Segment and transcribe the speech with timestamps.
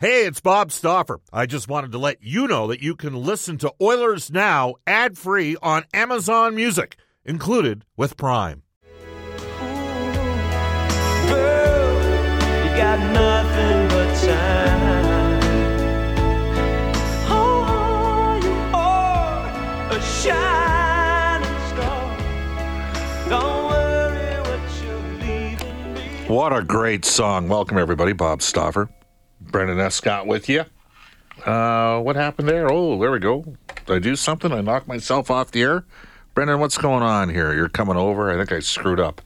[0.00, 1.18] Hey, it's Bob Stauffer.
[1.32, 5.18] I just wanted to let you know that you can listen to Oilers Now ad
[5.18, 8.62] free on Amazon Music, included with Prime.
[11.26, 11.94] Girl,
[12.64, 15.40] you got nothing but time.
[17.28, 22.16] Oh, you are a shining star.
[23.28, 26.28] Don't worry what you're leaving me.
[26.28, 27.48] What a great song.
[27.48, 28.12] Welcome, everybody.
[28.12, 28.88] Bob Stauffer.
[29.50, 30.64] Brendan Escott with you.
[31.44, 32.70] Uh, what happened there?
[32.70, 33.44] Oh, there we go.
[33.86, 34.52] Did I do something?
[34.52, 35.84] I knocked myself off the air?
[36.34, 37.54] Brendan, what's going on here?
[37.54, 38.30] You're coming over.
[38.30, 39.22] I think I screwed up.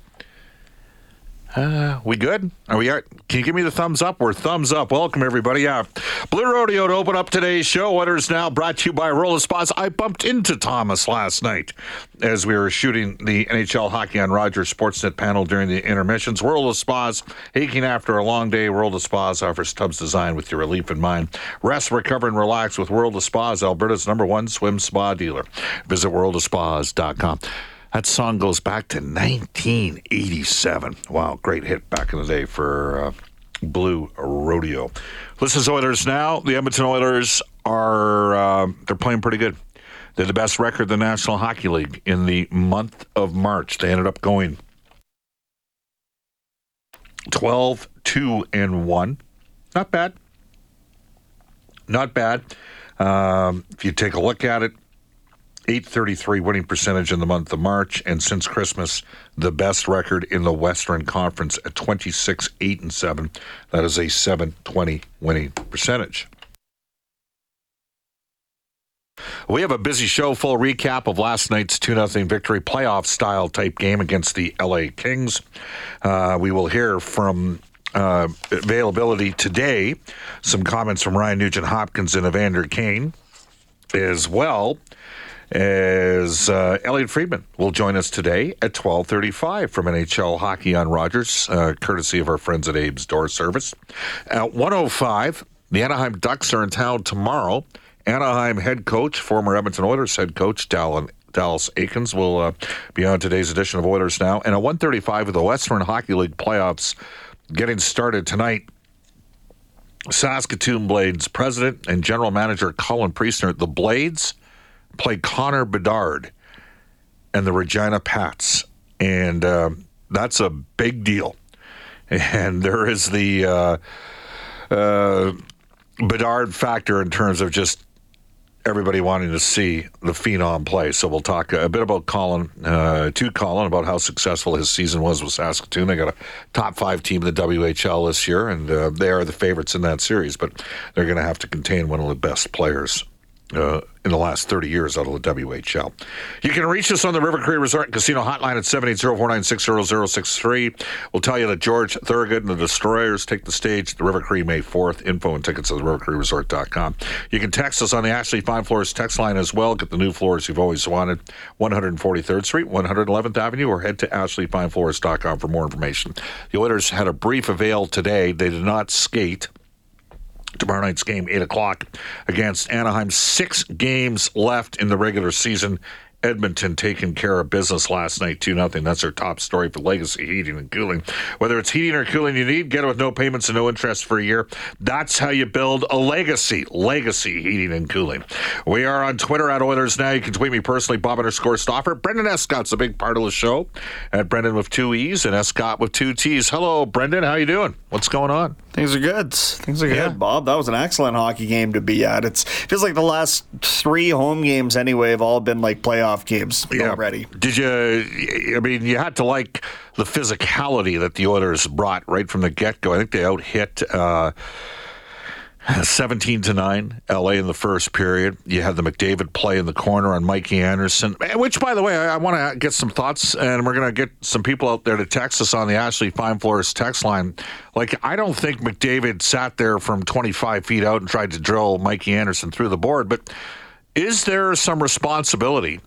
[1.55, 2.51] Uh, we good?
[2.69, 2.87] Are we?
[2.87, 3.03] Can
[3.39, 4.21] you give me the thumbs up?
[4.21, 4.91] We're thumbs up.
[4.91, 5.63] Welcome everybody.
[5.63, 5.85] Yeah,
[6.31, 7.93] Blue Rodeo to open up today's show.
[7.93, 9.71] What is now brought to you by World of Spas.
[9.77, 11.75] I bumped into Thomas last night
[12.23, 16.43] as we were shooting the NHL Hockey on Rogers Sportsnet panel during the intermissions.
[16.43, 17.23] World of Spas,
[17.55, 18.71] aching after a long day.
[18.71, 21.29] World of Spas offers tubs designed with your relief in mind.
[21.63, 25.45] Rest, recover, and relax with World of Spas, Alberta's number one swim spa dealer.
[25.87, 27.41] Visit worldofspas.com.
[27.93, 30.97] That song goes back to 1987.
[31.11, 33.13] Wow, great hit back in the day for uh,
[33.63, 34.91] Blue Rodeo.
[35.41, 36.41] This is Oilers now.
[36.41, 39.57] The Edmonton Oilers are uh, they're playing pretty good.
[40.15, 43.77] They're the best record the National Hockey League in the month of March.
[43.79, 44.57] They ended up going
[47.31, 49.19] 12 2 and 1.
[49.75, 50.15] Not bad.
[51.89, 52.43] Not bad.
[52.99, 54.73] Um, if you take a look at it,
[55.69, 59.03] 833 winning percentage in the month of March, and since Christmas,
[59.37, 63.31] the best record in the Western Conference at 26 8 and 7.
[63.71, 66.29] That is a 720 winning percentage.
[69.49, 73.49] We have a busy show, full recap of last night's 2 0 victory, playoff style
[73.49, 75.43] type game against the LA Kings.
[76.03, 77.61] Uh, we will hear from
[77.95, 79.95] uh, availability today
[80.41, 83.13] some comments from Ryan Nugent Hopkins and Evander Kane
[83.95, 84.79] as well
[85.53, 91.49] as uh, Elliot Friedman will join us today at 12:35 from NHL Hockey on Rogers,
[91.51, 93.75] uh, courtesy of our friends at Abe's Door Service.
[94.27, 97.65] At 105, the Anaheim Ducks are in town tomorrow.
[98.07, 102.53] Anaheim head coach, former Edmonton Oilers head coach Dallin, Dallas Eakins will uh,
[102.95, 104.41] be on today's edition of Oilers Now.
[104.41, 106.95] And at 135 of the Western Hockey League playoffs
[107.53, 108.69] getting started tonight.
[110.11, 114.35] Saskatoon Blades president and general manager Colin Priestner, the Blades
[114.97, 116.33] play Connor Bedard
[117.35, 118.65] and the Regina Pats,
[119.01, 119.71] and uh,
[120.11, 121.37] that's a big deal.
[122.11, 123.77] And there is the uh,
[124.71, 125.33] uh,
[125.99, 127.83] Bedard factor in terms of just
[128.65, 130.93] everybody wanting to see the phenom play.
[130.93, 135.03] So we'll talk a bit about Colin, uh, to Colin, about how successful his season
[135.03, 135.89] was with Saskatoon.
[135.89, 136.15] They got a
[136.53, 139.83] top five team in the WHL this year, and uh, they are the favorites in
[139.83, 140.65] that series, but
[140.95, 143.05] they're going to have to contain one of the best players
[143.55, 145.93] uh, in the last 30 years out of the WHL.
[146.43, 150.83] You can reach us on the River Cree Resort and Casino hotline at 780-496-0063.
[151.13, 154.21] We'll tell you that George Thorogood and the Destroyers take the stage at the River
[154.21, 155.07] Cree May 4th.
[155.07, 156.97] Info and tickets at rivercreeresort.com.
[157.31, 159.77] You can text us on the Ashley Fine Floors text line as well.
[159.77, 161.21] Get the new floors you've always wanted.
[161.61, 166.15] 143rd Street, 111th Avenue, or head to ashleyfinefloors.com for more information.
[166.51, 168.33] The Oilers had a brief avail today.
[168.33, 169.47] They did not skate
[170.59, 171.87] tomorrow night's game, 8 o'clock,
[172.29, 173.11] against Anaheim.
[173.11, 175.79] Six games left in the regular season.
[176.23, 178.85] Edmonton taking care of business last night, 2 nothing.
[178.85, 181.03] That's our top story for Legacy Heating and Cooling.
[181.39, 184.05] Whether it's heating or cooling you need, get it with no payments and no interest
[184.05, 184.47] for a year.
[184.81, 186.65] That's how you build a legacy.
[186.71, 188.25] Legacy Heating and Cooling.
[188.67, 190.11] We are on Twitter at Oilers Now.
[190.11, 191.95] You can tweet me personally, Bob underscore Stauffer.
[191.95, 193.67] Brendan Escott's a big part of the show
[194.13, 196.49] at Brendan with two E's and Escott with two T's.
[196.51, 197.25] Hello, Brendan.
[197.25, 197.75] How you doing?
[197.91, 198.57] What's going on?
[198.73, 199.35] Things are good.
[199.35, 200.09] Things are Yeah.
[200.09, 200.47] good, Bob.
[200.47, 202.25] That was an excellent hockey game to be at.
[202.25, 206.67] It's feels like the last three home games anyway have all been like playoff games
[206.73, 207.27] already.
[207.39, 208.57] Did you?
[208.57, 209.65] I mean, you had to like
[209.97, 212.95] the physicality that the Oilers brought right from the get go.
[212.95, 213.83] I think they out hit.
[213.93, 214.33] Uh,
[215.83, 218.37] 17 to 9 LA in the first period.
[218.45, 221.97] You had the McDavid play in the corner on Mikey Anderson, which by the way,
[221.97, 224.85] I, I want to get some thoughts and we're going to get some people out
[224.85, 227.35] there to text us on the Ashley Fine Floors text line.
[227.77, 231.79] Like I don't think McDavid sat there from 25 feet out and tried to drill
[231.79, 233.33] Mikey Anderson through the board, but
[233.95, 235.81] is there some responsibility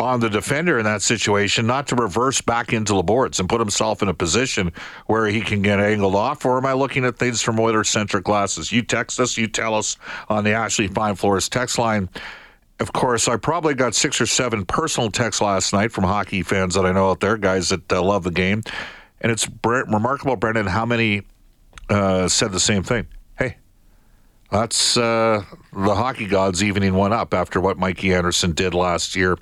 [0.00, 3.60] on the defender in that situation not to reverse back into the boards and put
[3.60, 4.72] himself in a position
[5.06, 6.44] where he can get angled off?
[6.44, 8.72] Or am I looking at things from Oilers centric glasses?
[8.72, 9.96] You text us, you tell us
[10.28, 12.08] on the Ashley Fine Floors text line.
[12.80, 16.74] Of course, I probably got six or seven personal texts last night from hockey fans
[16.74, 18.62] that I know out there, guys that uh, love the game.
[19.20, 21.22] And it's remarkable, Brendan, how many
[21.90, 23.06] uh, said the same thing.
[23.38, 23.56] Hey,
[24.50, 29.36] That's uh, the hockey gods evening one up after what Mikey Anderson did last year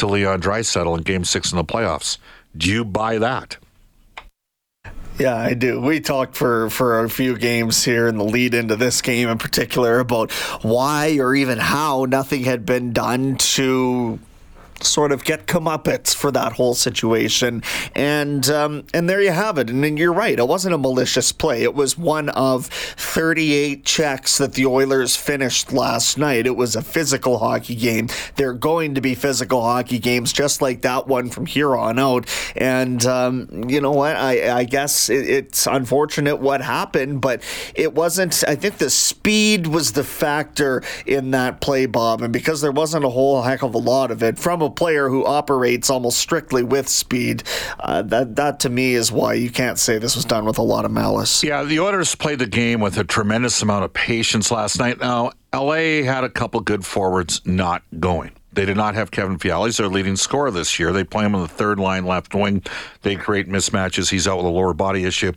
[0.00, 2.18] to Leon Draisaitl in Game Six in the playoffs.
[2.56, 3.56] Do you buy that?
[5.18, 5.80] Yeah, I do.
[5.80, 9.36] We talked for for a few games here in the lead into this game in
[9.36, 10.32] particular about
[10.62, 14.18] why or even how nothing had been done to
[14.82, 17.62] sort of get comeuppance for that whole situation.
[17.94, 19.70] And um, and there you have it.
[19.70, 20.38] And, and you're right.
[20.38, 21.62] It wasn't a malicious play.
[21.62, 26.46] It was one of 38 checks that the Oilers finished last night.
[26.46, 28.08] It was a physical hockey game.
[28.36, 32.28] They're going to be physical hockey games just like that one from here on out.
[32.56, 34.16] And um, you know what?
[34.16, 37.42] I, I guess it, it's unfortunate what happened, but
[37.74, 38.42] it wasn't.
[38.46, 42.22] I think the speed was the factor in that play, Bob.
[42.22, 45.08] And because there wasn't a whole heck of a lot of it from a player
[45.08, 47.42] who operates almost strictly with speed.
[47.78, 50.62] Uh, that that to me is why you can't say this was done with a
[50.62, 51.42] lot of malice.
[51.42, 55.00] Yeah, the Oilers played the game with a tremendous amount of patience last night.
[55.00, 58.32] Now, LA had a couple good forwards not going.
[58.52, 59.66] They did not have Kevin Fiala.
[59.66, 60.92] He's their leading scorer this year.
[60.92, 62.62] They play him on the third line left wing.
[63.02, 64.10] They create mismatches.
[64.10, 65.32] He's out with a lower body issue.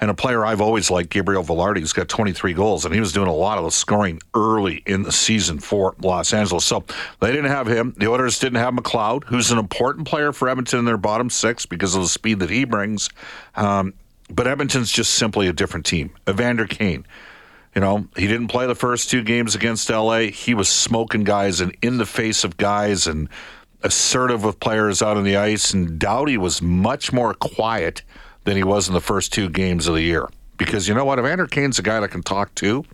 [0.00, 3.12] And a player I've always liked, Gabriel Vilardi, who's got 23 goals, and he was
[3.12, 6.64] doing a lot of the scoring early in the season for Los Angeles.
[6.64, 6.84] So
[7.20, 7.94] they didn't have him.
[7.98, 11.66] The Oilers didn't have McLeod, who's an important player for Edmonton in their bottom six
[11.66, 13.10] because of the speed that he brings.
[13.56, 13.92] Um,
[14.30, 16.10] but Edmonton's just simply a different team.
[16.28, 17.06] Evander Kane.
[17.74, 20.18] You know, he didn't play the first two games against LA.
[20.18, 23.28] He was smoking guys and in the face of guys and
[23.82, 25.74] assertive with players out on the ice.
[25.74, 28.02] And Doughty was much more quiet
[28.44, 30.28] than he was in the first two games of the year.
[30.56, 31.18] Because you know what?
[31.18, 32.84] Evander Kane's a guy that can talk to.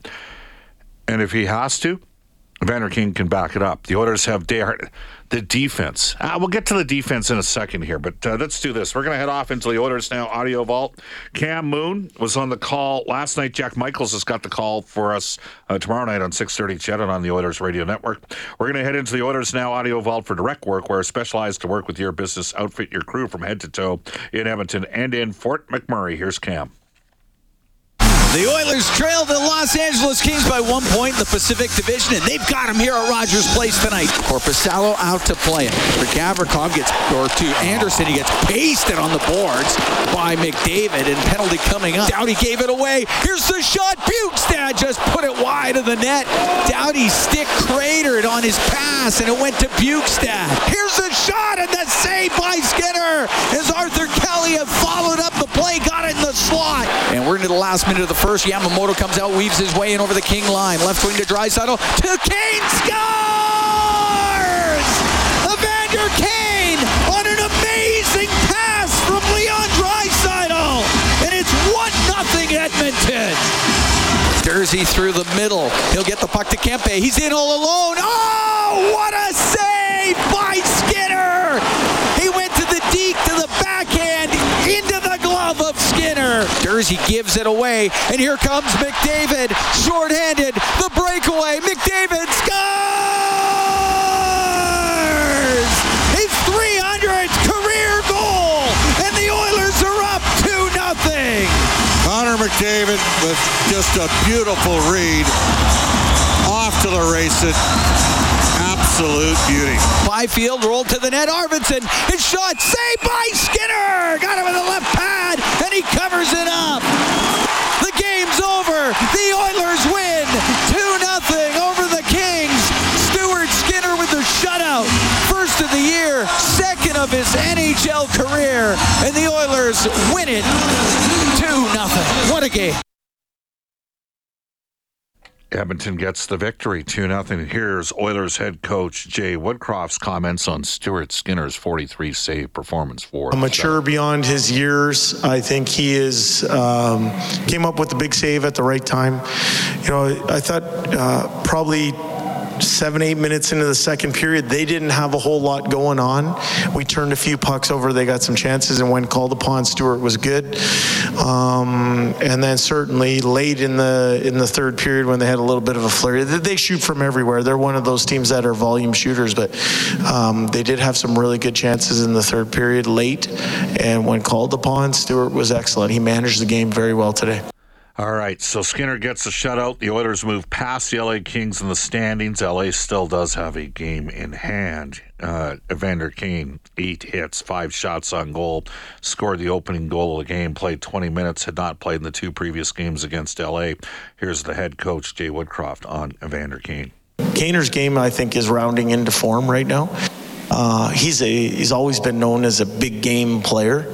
[1.06, 2.00] And if he has to,
[2.62, 3.86] Evander Kane can back it up.
[3.86, 4.78] The Oilers have Dare
[5.30, 6.16] the defense.
[6.20, 8.94] Uh, we'll get to the defense in a second here, but uh, let's do this.
[8.94, 11.00] We're going to head off into the Oilers now audio vault.
[11.32, 13.54] Cam Moon was on the call last night.
[13.54, 17.22] Jack Michaels has got the call for us uh, tomorrow night on 6:30 CHED on
[17.22, 18.22] the Oilers Radio Network.
[18.58, 21.60] We're going to head into the Oilers now audio vault for direct work, where specialized
[21.62, 24.00] to work with your business, outfit your crew from head to toe
[24.32, 26.16] in Edmonton and in Fort McMurray.
[26.16, 26.72] Here's Cam.
[28.30, 32.22] The Oilers trail the Los Angeles Kings by one point in the Pacific Division, and
[32.22, 34.06] they've got him here at Rogers Place tonight.
[34.30, 35.72] Korpisalo out to play him.
[35.98, 39.74] For Gavrikov gets, or to Anderson, he gets pasted on the boards
[40.14, 42.08] by McDavid, and penalty coming up.
[42.08, 43.04] Doughty gave it away.
[43.26, 43.98] Here's the shot.
[43.98, 46.24] Bjugstad just put it wide of the net.
[46.70, 50.46] Doughty's stick cratered on his pass, and it went to Bjugstad.
[50.70, 53.26] Here's the shot, and the save by Skinner
[53.58, 55.09] as Arthur Kaliyev have followed
[57.30, 58.44] we're into the last minute of the first.
[58.44, 60.80] Yamamoto comes out, weaves his way in over the King line.
[60.80, 61.78] Left wing to Draisaitl.
[61.78, 62.90] To Kane scores!
[65.46, 70.82] Evander Kane on an amazing pass from Leon Draisaitl.
[71.22, 73.30] And it's 1 nothing Edmonton.
[74.42, 75.70] Durzi through the middle.
[75.92, 76.98] He'll get the puck to Kempe.
[76.98, 77.94] He's in all alone.
[78.00, 80.58] Oh, what a save by
[86.62, 89.54] Durzi gives it away, and here comes McDavid,
[89.84, 91.60] shorthanded, the breakaway.
[91.60, 92.60] McDavid scores!
[96.16, 98.64] His 300th career goal,
[99.04, 101.48] and the Oilers are up 2 nothing.
[102.04, 103.38] Connor McDavid with
[103.69, 105.26] just a beautiful read
[106.48, 107.54] off to the race it.
[109.00, 109.80] Absolute beauty.
[110.04, 111.30] Byfield rolled to the net.
[111.30, 111.80] Arvidsson,
[112.12, 114.21] his shot saved by Skinner.
[114.21, 116.85] Got him in the left pad, and he covers it up.
[117.80, 118.92] The game's over.
[118.92, 120.28] The Oilers win
[120.69, 122.61] 2 nothing over the Kings.
[123.09, 124.85] Stuart Skinner with the shutout.
[125.33, 130.45] First of the year, second of his NHL career, and the Oilers win it
[131.40, 132.04] 2 nothing.
[132.30, 132.76] What a game.
[135.52, 137.23] Edmonton gets the victory, 2 0.
[137.45, 143.80] Here's Oilers head coach Jay Woodcroft's comments on Stuart Skinner's 43 save performance for mature
[143.80, 145.23] beyond his years.
[145.25, 147.11] I think he is um,
[147.47, 149.14] came up with the big save at the right time.
[149.83, 151.92] You know, I thought uh, probably
[152.62, 156.40] seven, eight minutes into the second period, they didn't have a whole lot going on.
[156.75, 159.99] We turned a few pucks over, they got some chances, and when called upon, Stuart
[159.99, 160.57] was good.
[161.19, 165.43] Um, and then certainly late in the in the third period, when they had a
[165.43, 167.43] little bit of a flurry, they, shoot from everywhere.
[167.43, 169.50] They're one of those teams that are volume shooters, but
[170.05, 173.29] um, they did have some really good chances in the third period late.
[173.81, 175.93] And when called upon, Stuart was excellent.
[175.93, 177.43] He managed the game very well today.
[178.00, 179.78] All right, so Skinner gets a shutout.
[179.78, 182.40] The Oilers move past the LA Kings in the standings.
[182.40, 185.02] LA still does have a game in hand.
[185.23, 188.64] Uh, Evander Kane, eight hits, five shots on goal,
[189.02, 192.11] scored the opening goal of the game, played 20 minutes, had not played in the
[192.11, 193.73] two previous games against LA.
[194.16, 196.92] Here's the head coach, Jay Woodcroft, on Evander Kane.
[197.19, 199.95] Kaner's game, I think, is rounding into form right now.
[200.50, 203.87] Uh, he's a he's always been known as a big game player,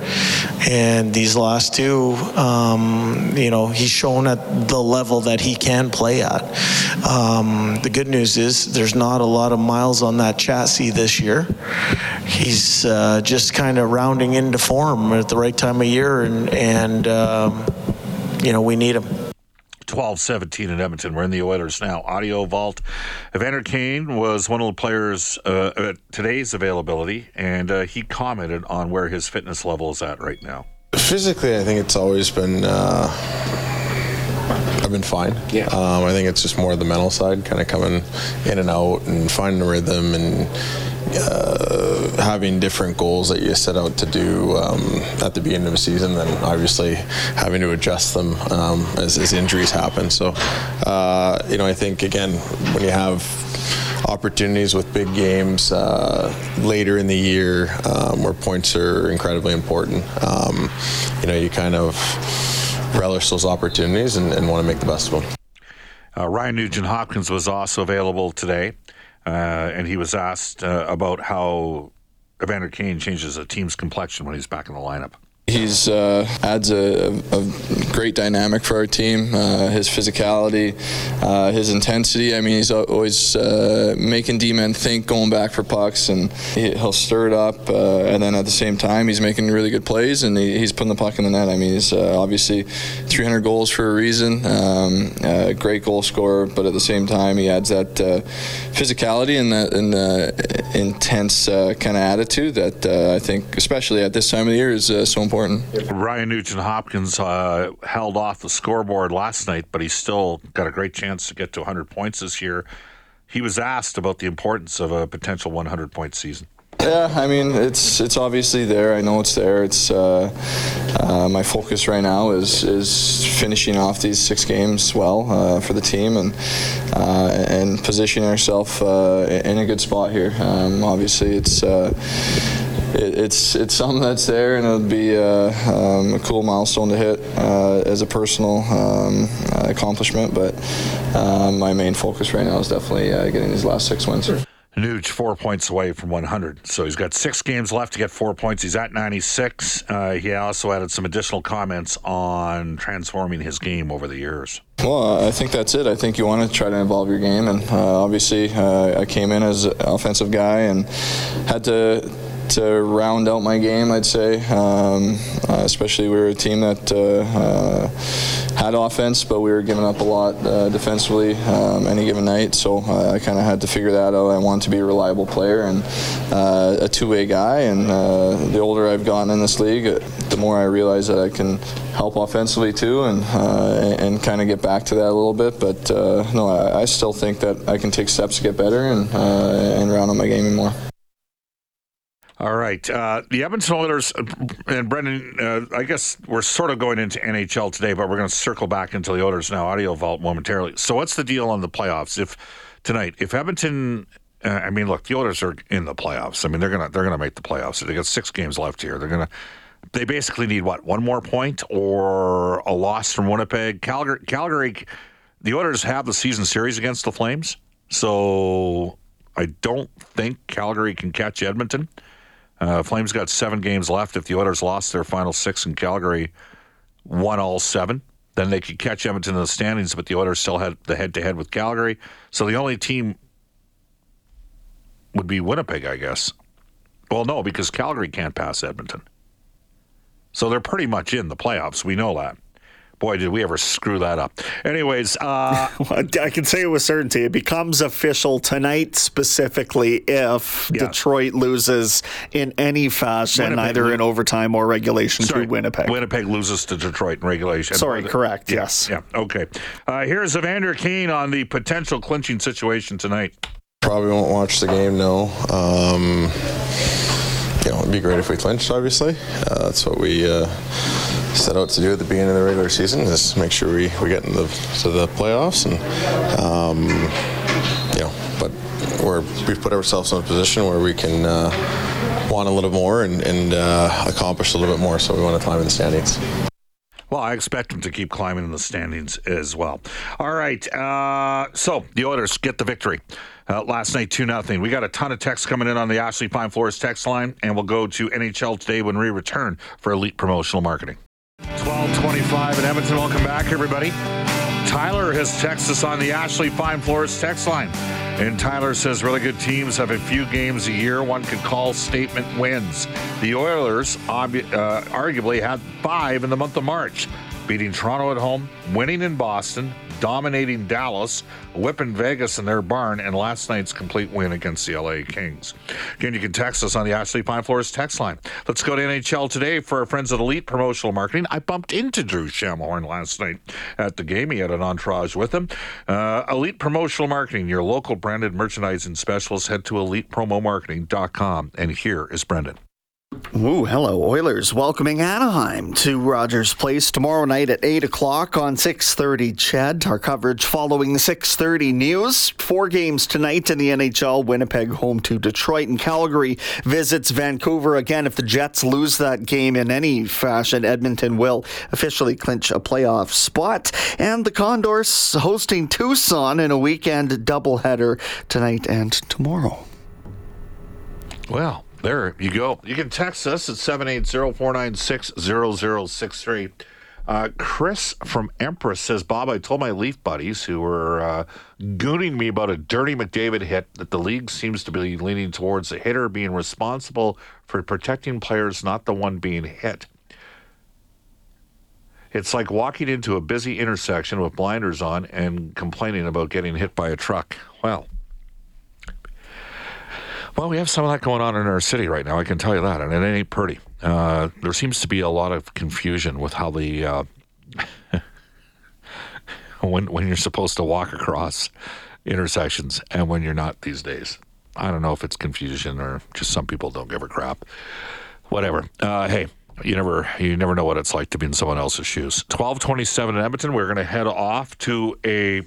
[0.68, 5.90] and these last two, um, you know, he's shown at the level that he can
[5.90, 6.42] play at.
[7.06, 11.20] Um, the good news is there's not a lot of miles on that chassis this
[11.20, 11.46] year.
[12.24, 16.48] He's uh, just kind of rounding into form at the right time of year, and
[16.50, 17.66] and um,
[18.42, 19.04] you know we need him.
[19.96, 21.14] 12 17 in Edmonton.
[21.14, 22.02] We're in the Oilers now.
[22.02, 22.82] Audio Vault.
[23.34, 28.62] Evander Kane was one of the players uh, at today's availability, and uh, he commented
[28.66, 30.66] on where his fitness level is at right now.
[30.94, 32.62] Physically, I think it's always been.
[32.62, 33.08] Uh,
[34.82, 35.34] I've been fine.
[35.48, 35.68] Yeah.
[35.68, 38.02] Um, I think it's just more the mental side, kind of coming
[38.44, 40.46] in and out and finding a rhythm and
[41.14, 44.80] uh, having different goals that you set out to do um,
[45.22, 46.94] at the beginning of the season, then obviously
[47.34, 50.10] having to adjust them um, as, as, injuries happen.
[50.10, 50.34] So,
[50.86, 52.32] uh, you know, I think again
[52.74, 53.22] when you have
[54.08, 60.04] opportunities with big games uh, later in the year um, where points are incredibly important,
[60.22, 60.70] um,
[61.20, 61.94] you know, you kind of
[62.94, 65.32] relish those opportunities and, and want to make the best of them.
[66.18, 68.72] Uh, Ryan Nugent Hopkins was also available today,
[69.30, 71.92] and he was asked uh, about how
[72.42, 75.12] Evander Kane changes a team's complexion when he's back in the lineup.
[75.48, 79.32] He's uh, adds a, a, great dynamic for our team.
[79.32, 80.74] Uh, his physicality,
[81.22, 82.34] uh, his intensity.
[82.34, 86.92] I mean, he's always uh, making D-men think, going back for pucks, and he, will
[86.92, 87.70] stir it up.
[87.70, 90.72] Uh, and then at the same time, he's making really good plays, and he, he's
[90.72, 91.48] putting the puck in the net.
[91.48, 94.44] I mean, he's uh, obviously 300 goals for a reason.
[94.44, 95.12] Um,
[95.60, 97.94] great goal scorer, but at the same time, he adds that
[98.74, 99.94] physicality and that and,
[100.74, 104.86] intense kind of attitude that I think, especially at this time of the year, is
[104.86, 105.92] so important important.
[105.92, 110.70] Ryan Nugent Hopkins uh, held off the scoreboard last night, but he still got a
[110.70, 112.64] great chance to get to 100 points this year.
[113.26, 116.46] He was asked about the importance of a potential 100 point season.
[116.80, 118.94] Yeah, I mean it's it's obviously there.
[118.94, 119.64] I know it's there.
[119.64, 120.30] It's uh,
[121.00, 125.72] uh, my focus right now is is finishing off these six games well uh, for
[125.72, 126.34] the team and
[126.92, 130.34] uh, and positioning ourselves uh, in a good spot here.
[130.38, 131.92] Um, obviously, it's uh,
[132.94, 136.96] it, it's it's something that's there, and it'll be a, um, a cool milestone to
[136.96, 139.28] hit uh, as a personal um,
[139.68, 140.34] accomplishment.
[140.34, 140.54] But
[141.16, 144.30] um, my main focus right now is definitely uh, getting these last six wins.
[144.76, 148.34] Nuge four points away from 100, so he's got six games left to get four
[148.34, 148.62] points.
[148.62, 149.84] He's at 96.
[149.88, 154.60] Uh, he also added some additional comments on transforming his game over the years.
[154.80, 155.86] Well, I think that's it.
[155.86, 159.06] I think you want to try to involve your game, and uh, obviously, uh, I
[159.06, 160.84] came in as an offensive guy and
[161.48, 162.10] had to
[162.50, 164.36] to round out my game, I'd say.
[164.46, 167.88] Um, uh, especially we were a team that uh, uh,
[168.56, 172.54] had offense, but we were giving up a lot uh, defensively um, any given night.
[172.54, 174.30] So uh, I kind of had to figure that out.
[174.30, 175.82] I wanted to be a reliable player and
[176.32, 177.60] a two-way guy.
[177.60, 177.88] And
[178.52, 181.58] the older I've gotten in this league, the more I realize that I can
[181.94, 183.22] help offensively too, and
[184.00, 185.58] and kind of get back to that a little bit.
[185.60, 185.90] But
[186.34, 189.92] no, I, I, still think that I can take steps to get better and and
[189.92, 190.72] round out my game more.
[192.38, 192.88] All right.
[192.88, 194.24] Uh, the Edmonton Oilers, uh,
[194.66, 198.28] and Brendan, uh, I guess we're sort of going into NHL today, but we're going
[198.28, 200.74] to circle back into the Oilers now, audio vault momentarily.
[200.76, 202.18] So, what's the deal on the playoffs?
[202.18, 202.36] If
[202.82, 204.06] tonight, if Edmonton,
[204.44, 206.44] uh, I mean, look, the Oilers are in the playoffs.
[206.44, 207.84] I mean, they're gonna they're gonna make the playoffs.
[207.84, 208.98] They got six games left here.
[208.98, 209.28] They're gonna
[209.92, 213.80] they basically need what one more point or a loss from Winnipeg.
[213.80, 214.74] Calgary, Calgary,
[215.40, 217.56] the Oilers have the season series against the Flames,
[217.88, 218.98] so
[219.36, 221.88] I don't think Calgary can catch Edmonton.
[222.60, 224.16] Uh, Flames got seven games left.
[224.16, 226.32] If the Oilers lost their final six in Calgary
[227.04, 228.02] won all seven,
[228.34, 231.14] then they could catch Edmonton in the standings, but the Oilers still had the head
[231.14, 231.98] to head with Calgary.
[232.30, 233.16] So the only team
[235.14, 236.32] would be Winnipeg, I guess.
[237.10, 239.02] Well, no, because Calgary can't pass Edmonton.
[240.32, 241.84] So they're pretty much in the playoffs.
[241.84, 242.36] We know that.
[242.98, 244.40] Boy, did we ever screw that up.
[244.64, 247.24] Anyways, uh, I can say it with certainty.
[247.24, 250.86] It becomes official tonight, specifically if yeah.
[250.86, 255.90] Detroit loses in any fashion, Winnipeg, either in overtime or regulation sorry, to Winnipeg.
[255.90, 257.76] Winnipeg loses to Detroit in regulation.
[257.76, 258.50] Sorry, the, correct.
[258.50, 258.88] Yeah, yes.
[258.88, 259.02] Yeah.
[259.14, 259.46] Okay.
[259.86, 263.34] Uh, here's Evander Kane on the potential clinching situation tonight.
[263.82, 264.96] Probably won't watch the game.
[264.96, 265.26] No.
[265.50, 266.30] Um,
[267.64, 268.70] you know, it'd be great if we clinched.
[268.70, 269.16] Obviously,
[269.50, 270.46] uh, that's what we uh,
[271.36, 273.90] set out to do at the beginning of the regular season is make sure we,
[274.02, 276.84] we get into the, to the playoffs and um,
[277.94, 278.50] you know but
[279.04, 281.50] we're, we've put ourselves in a position where we can uh,
[282.30, 285.40] want a little more and, and uh, accomplish a little bit more so we want
[285.40, 286.18] to climb in the standings.
[287.08, 289.80] Well, I expect them to keep climbing in the standings as well.
[290.18, 290.66] All right.
[290.74, 293.00] Uh, so the Oilers get the victory.
[293.48, 294.60] Uh, last night, 2 nothing.
[294.60, 297.36] We got a ton of texts coming in on the Ashley Fine Floors text line,
[297.44, 300.98] and we'll go to NHL today when we return for Elite Promotional Marketing.
[301.46, 302.96] 1225 in Edmonton.
[302.96, 303.90] Welcome back, everybody.
[304.66, 307.68] Tyler has texted us on the Ashley Fine Floors text line.
[308.18, 311.72] And Tyler says really good teams have a few games a year one could call
[311.72, 312.88] statement wins.
[313.20, 314.26] The Oilers uh,
[314.88, 317.06] arguably had five in the month of March,
[317.46, 321.22] beating Toronto at home, winning in Boston, dominating Dallas,
[321.54, 325.54] whipping Vegas in their barn, and last night's complete win against the LA Kings.
[325.96, 328.18] Again, you can text us on the Ashley Fine Floors text line.
[328.48, 331.26] Let's go to NHL today for our friends at Elite Promotional Marketing.
[331.30, 333.38] I bumped into Drew Shamhorn last night
[333.78, 334.30] at the game.
[334.30, 335.48] He had an entourage with him.
[335.88, 339.48] Uh, Elite Promotional Marketing, your local branded merchandising specialist.
[339.48, 341.52] Head to elitepromomarketing.com.
[341.56, 342.58] And here is Brendan.
[343.34, 344.54] Ooh, hello, Oilers.
[344.54, 349.86] Welcoming Anaheim to Rogers Place tomorrow night at 8 o'clock on 6.30 CHED.
[349.86, 352.30] Our coverage following the 6.30 news.
[352.30, 354.24] Four games tonight in the NHL.
[354.24, 357.76] Winnipeg home to Detroit and Calgary visits Vancouver.
[357.76, 362.60] Again, if the Jets lose that game in any fashion, Edmonton will officially clinch a
[362.60, 363.72] playoff spot.
[363.98, 369.64] And the Condors hosting Tucson in a weekend doubleheader tonight and tomorrow.
[371.28, 372.58] Well, there you go.
[372.64, 376.50] You can text us at 780-496-0063.
[377.06, 381.26] Uh, Chris from Empress says, Bob, I told my Leaf buddies who were uh,
[381.60, 385.68] gooning me about a dirty McDavid hit that the league seems to be leaning towards
[385.68, 389.86] the hitter being responsible for protecting players, not the one being hit.
[392.12, 396.74] It's like walking into a busy intersection with blinders on and complaining about getting hit
[396.74, 397.36] by a truck.
[397.62, 397.86] Well,
[400.36, 402.18] well, we have some of that going on in our city right now.
[402.18, 403.58] I can tell you that, and it ain't pretty.
[403.82, 407.04] Uh, there seems to be a lot of confusion with how the uh,
[409.60, 411.50] when when you're supposed to walk across
[412.04, 414.18] intersections and when you're not these days.
[414.54, 417.44] I don't know if it's confusion or just some people don't give a crap.
[418.28, 418.64] Whatever.
[418.80, 419.26] Uh, hey,
[419.62, 422.24] you never you never know what it's like to be in someone else's shoes.
[422.28, 423.52] Twelve twenty seven in Edmonton.
[423.52, 425.42] We're going to head off to a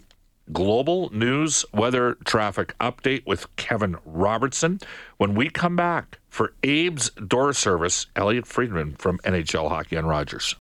[0.52, 4.80] global news weather traffic update with Kevin Robertson.
[5.18, 10.56] When we come back for Abe's door service, Elliot Friedman from NHL Hockey on Rogers.